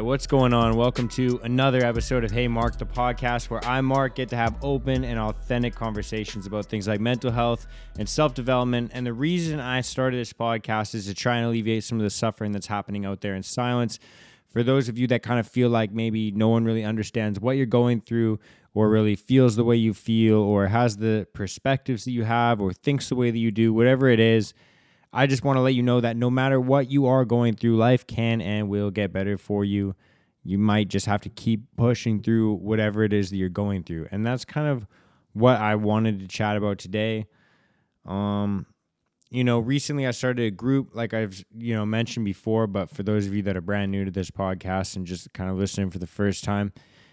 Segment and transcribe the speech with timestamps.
[0.00, 0.76] right, what's going on?
[0.76, 4.56] Welcome to another episode of Hey Mark, the podcast where I, Mark, get to have
[4.62, 7.66] open and authentic conversations about things like mental health
[7.98, 8.92] and self development.
[8.94, 12.08] And the reason I started this podcast is to try and alleviate some of the
[12.08, 13.98] suffering that's happening out there in silence.
[14.48, 17.58] For those of you that kind of feel like maybe no one really understands what
[17.58, 18.40] you're going through,
[18.72, 22.72] or really feels the way you feel, or has the perspectives that you have, or
[22.72, 24.54] thinks the way that you do, whatever it is
[25.12, 27.76] I just want to let you know that no matter what you are going through,
[27.76, 29.94] life can and will get better for you.
[30.44, 34.08] You might just have to keep pushing through whatever it is that you're going through.
[34.10, 34.86] And that's kind of
[35.32, 37.26] what I wanted to chat about today.
[38.06, 38.66] Um,
[39.30, 43.02] you know, recently I started a group, like I've, you know, mentioned before, but for
[43.02, 45.90] those of you that are brand new to this podcast and just kind of listening
[45.90, 46.72] for the first time,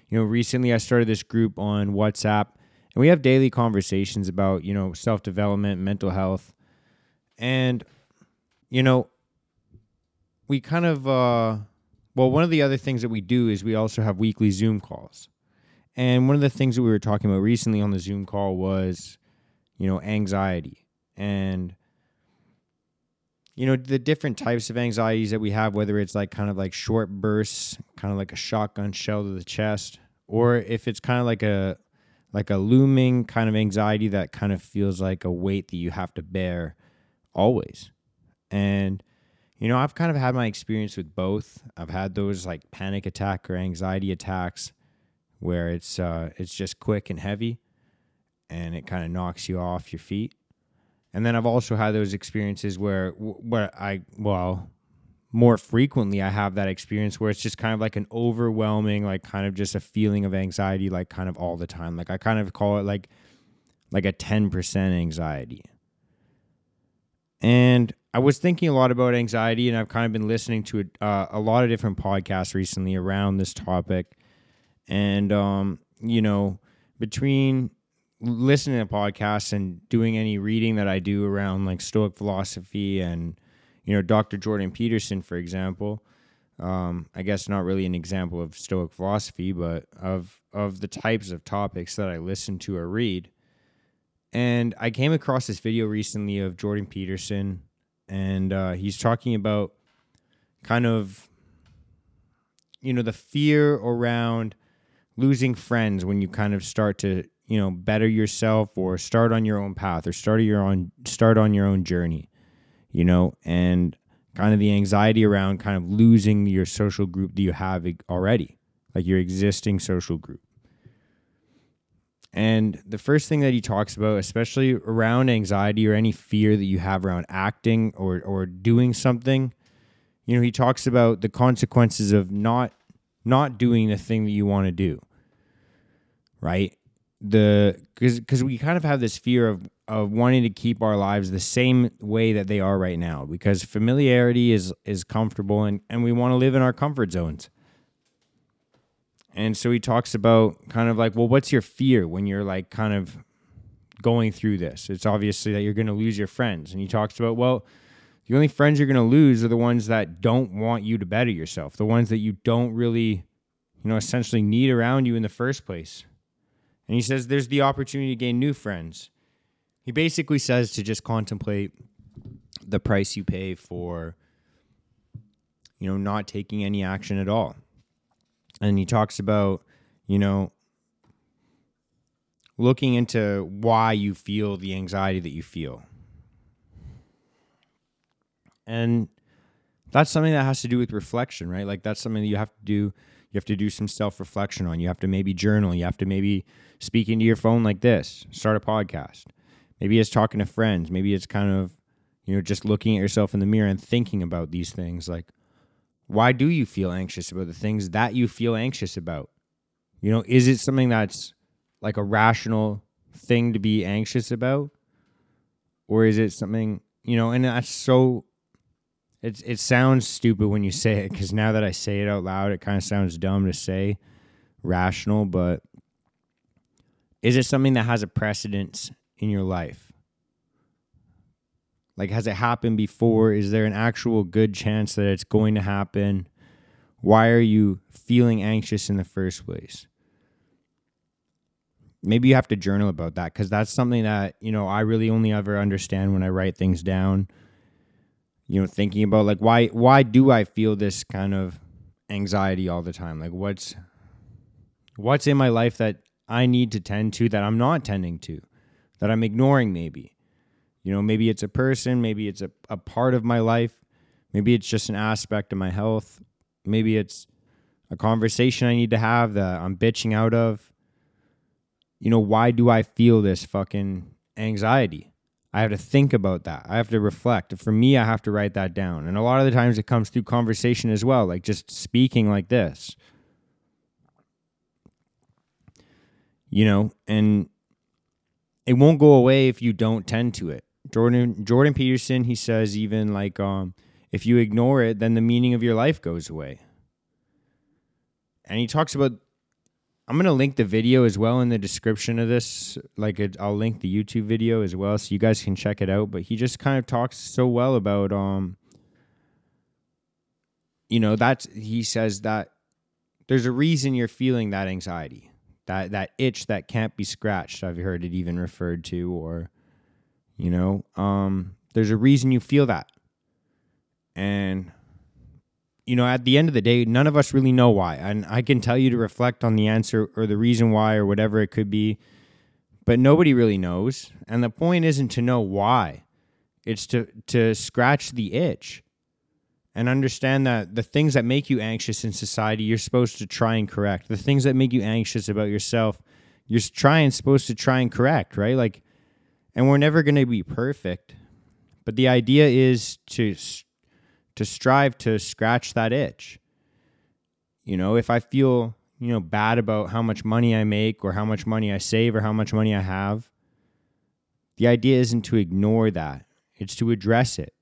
[0.10, 2.48] you know, recently I started this group on WhatsApp
[2.96, 6.54] and we have daily conversations about, you know, self development, mental health,
[7.38, 7.84] and,
[8.70, 9.08] you know,
[10.48, 11.58] we kind of, uh,
[12.16, 14.80] well, one of the other things that we do is we also have weekly Zoom
[14.80, 15.30] calls.
[15.96, 18.56] And one of the things that we were talking about recently on the Zoom call
[18.56, 19.18] was,
[19.78, 21.76] you know, anxiety and,
[23.56, 26.58] you know, the different types of anxieties that we have, whether it's like kind of
[26.58, 31.00] like short bursts, kind of like a shotgun shell to the chest, or if it's
[31.00, 31.78] kind of like a,
[32.34, 35.90] like a looming kind of anxiety that kind of feels like a weight that you
[35.90, 36.76] have to bear
[37.34, 37.92] always.
[38.52, 39.04] And
[39.60, 41.64] you know, I've kind of had my experience with both.
[41.76, 44.72] I've had those like panic attack or anxiety attacks
[45.40, 47.60] where it's uh it's just quick and heavy
[48.50, 50.36] and it kind of knocks you off your feet.
[51.14, 54.70] And then I've also had those experiences where where I well,
[55.32, 59.24] more frequently I have that experience where it's just kind of like an overwhelming like
[59.24, 61.98] kind of just a feeling of anxiety like kind of all the time.
[61.98, 63.10] Like I kind of call it like
[63.92, 65.64] like a 10% anxiety.
[67.42, 70.80] And I was thinking a lot about anxiety, and I've kind of been listening to
[70.80, 74.18] a, uh, a lot of different podcasts recently around this topic.
[74.88, 76.60] And, um, you know,
[77.00, 77.72] between
[78.20, 83.40] listening to podcasts and doing any reading that I do around like Stoic philosophy and,
[83.86, 84.38] you know, Dr.
[84.38, 86.04] Jordan Peterson, for example,
[86.60, 91.30] um, I guess not really an example of Stoic philosophy, but of of the types
[91.30, 93.30] of topics that I listen to or read.
[94.34, 97.64] And I came across this video recently of Jordan Peterson,
[98.08, 99.74] and uh, he's talking about
[100.64, 101.30] kind of,
[102.82, 104.56] you know, the fear around
[105.16, 109.46] losing friends when you kind of start to, you know, better yourself or start on
[109.46, 112.30] your own path or start your own start on your own journey,
[112.92, 113.98] you know, and
[114.36, 118.60] kind of the anxiety around kind of losing your social group that you have already,
[118.94, 120.42] like your existing social group.
[122.34, 126.66] And the first thing that he talks about, especially around anxiety or any fear that
[126.66, 129.54] you have around acting or, or doing something,
[130.26, 132.74] you know, he talks about the consequences of not
[133.26, 135.02] not doing the thing that you want to do.
[136.40, 136.78] Right?
[137.20, 140.98] The because because we kind of have this fear of of wanting to keep our
[140.98, 145.80] lives the same way that they are right now because familiarity is is comfortable and,
[145.90, 147.50] and we want to live in our comfort zones.
[149.38, 152.72] And so he talks about kind of like, well, what's your fear when you're like
[152.72, 153.16] kind of
[154.02, 154.90] going through this?
[154.90, 156.72] It's obviously that you're going to lose your friends.
[156.72, 157.64] And he talks about, well,
[158.26, 161.06] the only friends you're going to lose are the ones that don't want you to
[161.06, 163.26] better yourself, the ones that you don't really,
[163.84, 166.04] you know, essentially need around you in the first place.
[166.88, 169.12] And he says there's the opportunity to gain new friends.
[169.84, 171.74] He basically says to just contemplate
[172.66, 174.16] the price you pay for,
[175.78, 177.56] you know, not taking any action at all
[178.62, 179.64] and he talks about
[180.08, 180.52] you know
[182.58, 185.84] looking into why you feel the anxiety that you feel.
[188.66, 189.10] And
[189.92, 191.66] that's something that has to do with reflection right?
[191.66, 192.94] Like that's something that you have to do
[193.32, 194.80] you have to do some self-reflection on.
[194.80, 195.76] You have to maybe journal.
[195.76, 196.46] You have to maybe
[196.80, 198.26] speak into your phone like this.
[198.32, 199.26] Start a podcast.
[199.82, 200.90] Maybe it's talking to friends.
[200.90, 201.76] Maybe it's kind of
[202.26, 205.08] you know just looking at yourself in the mirror and thinking about these things.
[205.08, 205.26] Like
[206.08, 209.30] why do you feel anxious about the things that you feel anxious about?
[210.02, 211.34] You know, is it something that's
[211.82, 212.84] like a rational
[213.16, 214.72] thing to be anxious about?
[215.88, 218.26] Or is it something, you know, and that's so
[219.22, 222.24] it it sounds stupid when you say it cuz now that I say it out
[222.24, 223.98] loud it kind of sounds dumb to say
[224.64, 225.62] rational, but
[227.22, 229.87] is it something that has a precedence in your life?
[231.98, 233.34] Like, has it happened before?
[233.34, 236.28] Is there an actual good chance that it's going to happen?
[237.02, 239.88] Why are you feeling anxious in the first place?
[242.04, 245.10] Maybe you have to journal about that because that's something that, you know, I really
[245.10, 247.28] only ever understand when I write things down.
[248.48, 251.60] You know, thinking about like why why do I feel this kind of
[252.10, 253.20] anxiety all the time?
[253.20, 253.76] Like what's
[254.96, 255.98] what's in my life that
[256.30, 258.42] I need to tend to that I'm not tending to,
[259.00, 260.17] that I'm ignoring maybe.
[260.88, 263.84] You know, maybe it's a person, maybe it's a, a part of my life,
[264.32, 266.22] maybe it's just an aspect of my health,
[266.64, 267.28] maybe it's
[267.92, 270.72] a conversation I need to have that I'm bitching out of.
[272.00, 275.12] You know, why do I feel this fucking anxiety?
[275.52, 276.66] I have to think about that.
[276.70, 277.58] I have to reflect.
[277.58, 279.10] For me, I have to write that down.
[279.10, 282.30] And a lot of the times it comes through conversation as well, like just speaking
[282.30, 282.96] like this.
[286.50, 287.50] You know, and
[288.66, 290.64] it won't go away if you don't tend to it.
[290.92, 293.74] Jordan Jordan Peterson, he says even like um
[294.12, 296.60] if you ignore it, then the meaning of your life goes away.
[298.46, 299.14] And he talks about
[300.08, 302.78] I'm going to link the video as well in the description of this.
[302.96, 305.90] Like, it, I'll link the YouTube video as well so you guys can check it
[305.90, 306.12] out.
[306.12, 308.56] But he just kind of talks so well about, um,
[310.88, 312.52] you know, that's, he says that
[313.28, 315.30] there's a reason you're feeling that anxiety,
[315.66, 317.62] that, that itch that can't be scratched.
[317.62, 319.50] I've heard it even referred to, or,
[320.38, 322.92] you know, um, there's a reason you feel that.
[324.16, 324.72] And
[325.86, 327.96] you know, at the end of the day, none of us really know why.
[327.96, 331.06] And I can tell you to reflect on the answer or the reason why or
[331.06, 331.98] whatever it could be,
[332.86, 334.12] but nobody really knows.
[334.28, 336.04] And the point isn't to know why.
[336.66, 338.84] It's to to scratch the itch
[339.74, 343.56] and understand that the things that make you anxious in society, you're supposed to try
[343.56, 344.10] and correct.
[344.10, 346.02] The things that make you anxious about yourself,
[346.48, 348.58] you're trying supposed to try and correct, right?
[348.58, 348.82] Like
[349.58, 351.16] and we're never going to be perfect.
[351.84, 353.36] But the idea is to
[354.36, 356.40] to strive to scratch that itch.
[357.66, 361.14] You know, if I feel, you know, bad about how much money I make or
[361.14, 363.32] how much money I save or how much money I have,
[364.58, 366.26] the idea isn't to ignore that.
[366.56, 367.54] It's to address it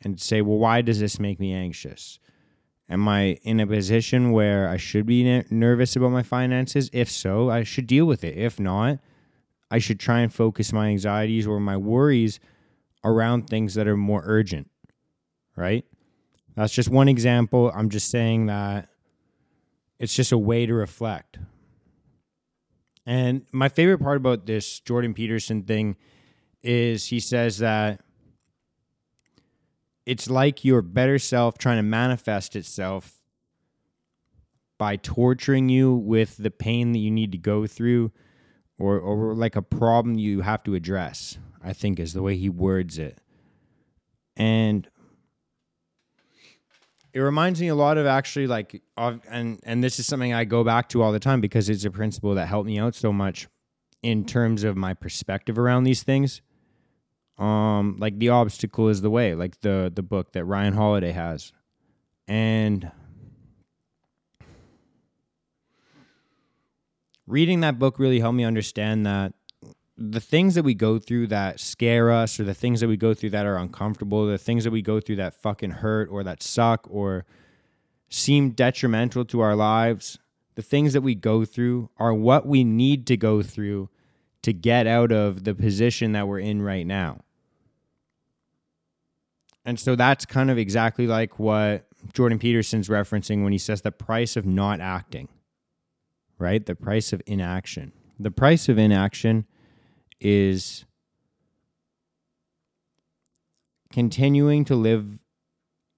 [0.00, 2.18] and say, well, why does this make me anxious?
[2.88, 6.88] Am I in a position where I should be nervous about my finances?
[6.94, 8.38] If so, I should deal with it.
[8.38, 9.00] If not,
[9.70, 12.40] I should try and focus my anxieties or my worries
[13.04, 14.70] around things that are more urgent,
[15.56, 15.84] right?
[16.54, 17.70] That's just one example.
[17.74, 18.88] I'm just saying that
[19.98, 21.38] it's just a way to reflect.
[23.04, 25.96] And my favorite part about this Jordan Peterson thing
[26.62, 28.00] is he says that
[30.04, 33.20] it's like your better self trying to manifest itself
[34.78, 38.12] by torturing you with the pain that you need to go through
[38.78, 42.48] or, or like a problem you have to address, I think is the way he
[42.48, 43.18] words it.
[44.36, 44.88] And
[47.16, 50.44] it reminds me a lot of actually like of, and and this is something I
[50.44, 53.10] go back to all the time because it's a principle that helped me out so
[53.10, 53.48] much
[54.02, 56.42] in terms of my perspective around these things.
[57.38, 61.54] Um, like the obstacle is the way, like the the book that Ryan Holiday has,
[62.28, 62.90] and
[67.26, 69.32] reading that book really helped me understand that
[69.98, 73.14] the things that we go through that scare us or the things that we go
[73.14, 76.42] through that are uncomfortable, the things that we go through that fucking hurt or that
[76.42, 77.24] suck or
[78.08, 80.18] seem detrimental to our lives,
[80.54, 83.88] the things that we go through are what we need to go through
[84.42, 87.20] to get out of the position that we're in right now.
[89.64, 93.90] And so that's kind of exactly like what Jordan Peterson's referencing when he says the
[93.90, 95.28] price of not acting,
[96.38, 96.64] right?
[96.64, 97.92] The price of inaction.
[98.18, 99.46] The price of inaction
[100.20, 100.84] is
[103.92, 105.18] continuing to live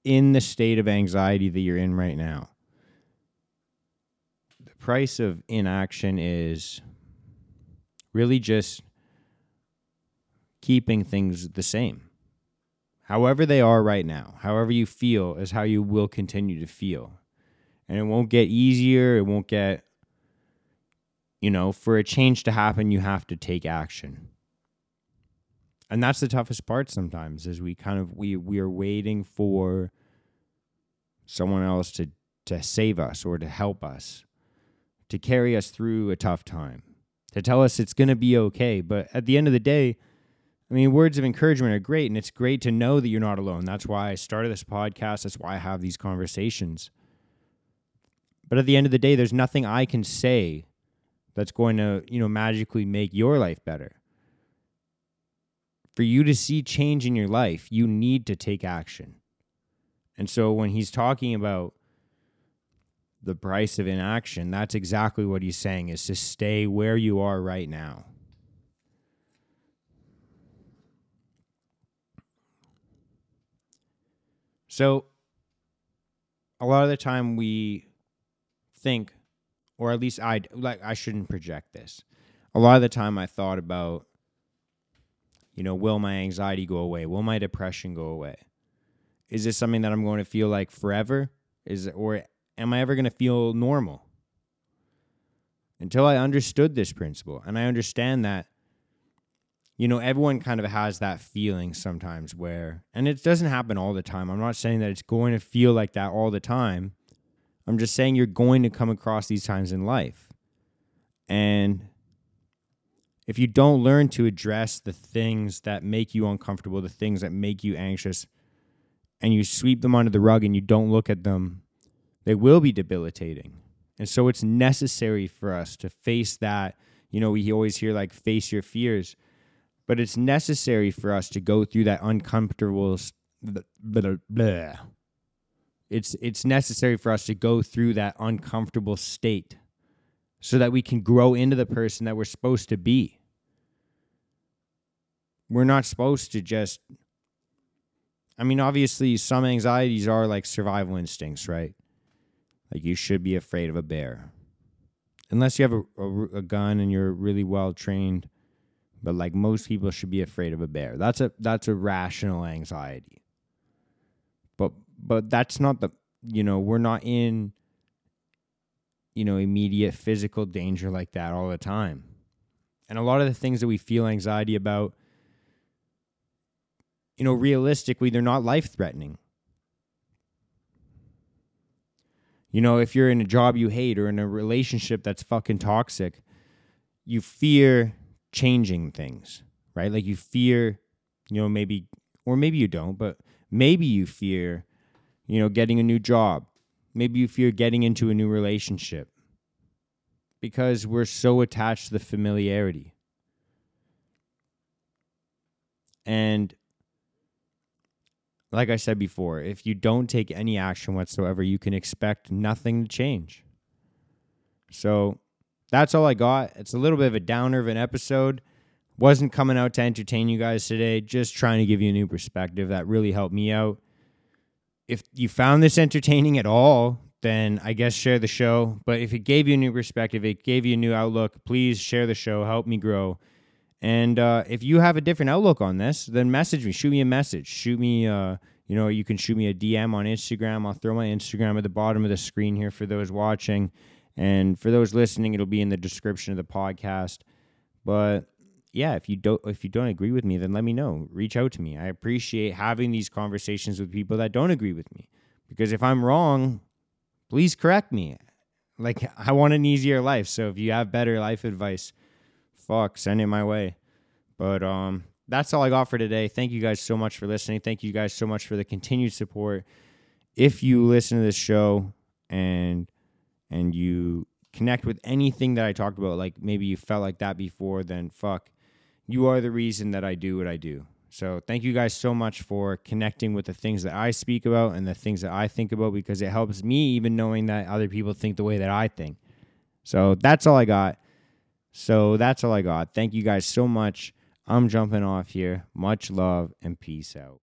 [0.04, 2.50] in the state of anxiety that you're in right now.
[4.64, 6.80] The price of inaction is
[8.12, 8.82] really just
[10.60, 12.02] keeping things the same.
[13.02, 17.12] However, they are right now, however you feel is how you will continue to feel.
[17.88, 19.87] And it won't get easier, it won't get
[21.40, 24.28] you know, for a change to happen, you have to take action.
[25.90, 29.90] And that's the toughest part sometimes is we kind of we we are waiting for
[31.24, 32.10] someone else to
[32.46, 34.24] to save us or to help us,
[35.08, 36.82] to carry us through a tough time,
[37.32, 38.80] to tell us it's going to be okay.
[38.80, 39.96] But at the end of the day,
[40.70, 43.38] I mean, words of encouragement are great, and it's great to know that you're not
[43.38, 43.64] alone.
[43.64, 45.22] That's why I started this podcast.
[45.22, 46.90] That's why I have these conversations.
[48.46, 50.64] But at the end of the day, there's nothing I can say
[51.38, 53.92] that's going to, you know, magically make your life better.
[55.94, 59.14] For you to see change in your life, you need to take action.
[60.16, 61.74] And so when he's talking about
[63.22, 67.40] the price of inaction, that's exactly what he's saying is to stay where you are
[67.40, 68.06] right now.
[74.66, 75.04] So
[76.58, 77.86] a lot of the time we
[78.74, 79.12] think,
[79.78, 82.04] or at least I like I shouldn't project this.
[82.54, 84.06] A lot of the time, I thought about,
[85.54, 87.06] you know, will my anxiety go away?
[87.06, 88.36] Will my depression go away?
[89.30, 91.30] Is this something that I'm going to feel like forever?
[91.64, 92.24] Is it, or
[92.56, 94.02] am I ever going to feel normal?
[95.80, 98.46] Until I understood this principle, and I understand that
[99.78, 103.94] you know, everyone kind of has that feeling sometimes where, and it doesn't happen all
[103.94, 104.28] the time.
[104.28, 106.94] I'm not saying that it's going to feel like that all the time.
[107.68, 110.32] I'm just saying you're going to come across these times in life.
[111.28, 111.88] And
[113.26, 117.30] if you don't learn to address the things that make you uncomfortable, the things that
[117.30, 118.26] make you anxious,
[119.20, 121.62] and you sweep them under the rug and you don't look at them,
[122.24, 123.58] they will be debilitating.
[123.98, 126.76] And so it's necessary for us to face that.
[127.10, 129.16] You know, we always hear like face your fears
[129.88, 133.00] but it's necessary for us to go through that uncomfortable.
[135.90, 139.56] It's it's necessary for us to go through that uncomfortable state
[140.40, 143.18] so that we can grow into the person that we're supposed to be
[145.48, 146.80] we're not supposed to just
[148.38, 151.74] I mean obviously some anxieties are like survival instincts right
[152.72, 154.30] like you should be afraid of a bear
[155.30, 158.28] unless you have a, a, a gun and you're really well trained
[159.02, 160.96] but like most people should be afraid of a bear.
[160.96, 163.22] That's a that's a rational anxiety.
[164.56, 165.90] But but that's not the
[166.22, 167.52] you know, we're not in
[169.14, 172.04] you know, immediate physical danger like that all the time.
[172.88, 174.94] And a lot of the things that we feel anxiety about
[177.16, 179.18] you know, realistically they're not life threatening.
[182.50, 185.58] You know, if you're in a job you hate or in a relationship that's fucking
[185.58, 186.22] toxic,
[187.04, 187.94] you fear
[188.32, 189.42] changing things,
[189.74, 189.92] right?
[189.92, 190.78] Like you fear,
[191.28, 191.86] you know, maybe,
[192.24, 193.18] or maybe you don't, but
[193.50, 194.64] maybe you fear,
[195.28, 196.46] you know, getting a new job.
[196.94, 199.08] Maybe you fear getting into a new relationship
[200.40, 202.94] because we're so attached to the familiarity.
[206.04, 206.54] And
[208.50, 212.84] like I said before, if you don't take any action whatsoever, you can expect nothing
[212.84, 213.44] to change.
[214.70, 215.18] So
[215.70, 216.52] that's all I got.
[216.56, 218.40] It's a little bit of a downer of an episode.
[218.98, 222.06] Wasn't coming out to entertain you guys today, just trying to give you a new
[222.06, 222.70] perspective.
[222.70, 223.78] That really helped me out.
[224.88, 228.80] If you found this entertaining at all, then I guess share the show.
[228.86, 231.78] But if it gave you a new perspective, it gave you a new outlook, please
[231.78, 232.44] share the show.
[232.44, 233.18] Help me grow.
[233.80, 236.72] And uh, if you have a different outlook on this, then message me.
[236.72, 237.46] Shoot me a message.
[237.46, 240.66] Shoot me, uh, you know, you can shoot me a DM on Instagram.
[240.66, 243.70] I'll throw my Instagram at the bottom of the screen here for those watching.
[244.16, 247.18] And for those listening, it'll be in the description of the podcast.
[247.84, 248.28] But
[248.72, 251.08] yeah, if you don't if you don't agree with me, then let me know.
[251.10, 251.76] Reach out to me.
[251.76, 255.08] I appreciate having these conversations with people that don't agree with me.
[255.48, 256.60] Because if I'm wrong,
[257.30, 258.18] please correct me.
[258.78, 260.28] Like I want an easier life.
[260.28, 261.92] So if you have better life advice,
[262.54, 263.76] fuck, send it my way.
[264.36, 266.28] But um that's all I got for today.
[266.28, 267.60] Thank you guys so much for listening.
[267.60, 269.64] Thank you guys so much for the continued support.
[270.36, 271.92] If you listen to this show
[272.30, 272.88] and
[273.50, 277.36] and you connect with anything that I talked about, like maybe you felt like that
[277.36, 278.50] before, then fuck,
[279.08, 280.86] you are the reason that I do what I do.
[281.10, 284.74] So thank you guys so much for connecting with the things that I speak about
[284.74, 287.88] and the things that I think about because it helps me even knowing that other
[287.88, 289.16] people think the way that I think.
[289.82, 290.98] So that's all I got.
[291.72, 292.92] So that's all I got.
[292.94, 294.12] Thank you guys so much.
[294.46, 295.64] I'm jumping off here.
[295.74, 297.40] Much love and peace out.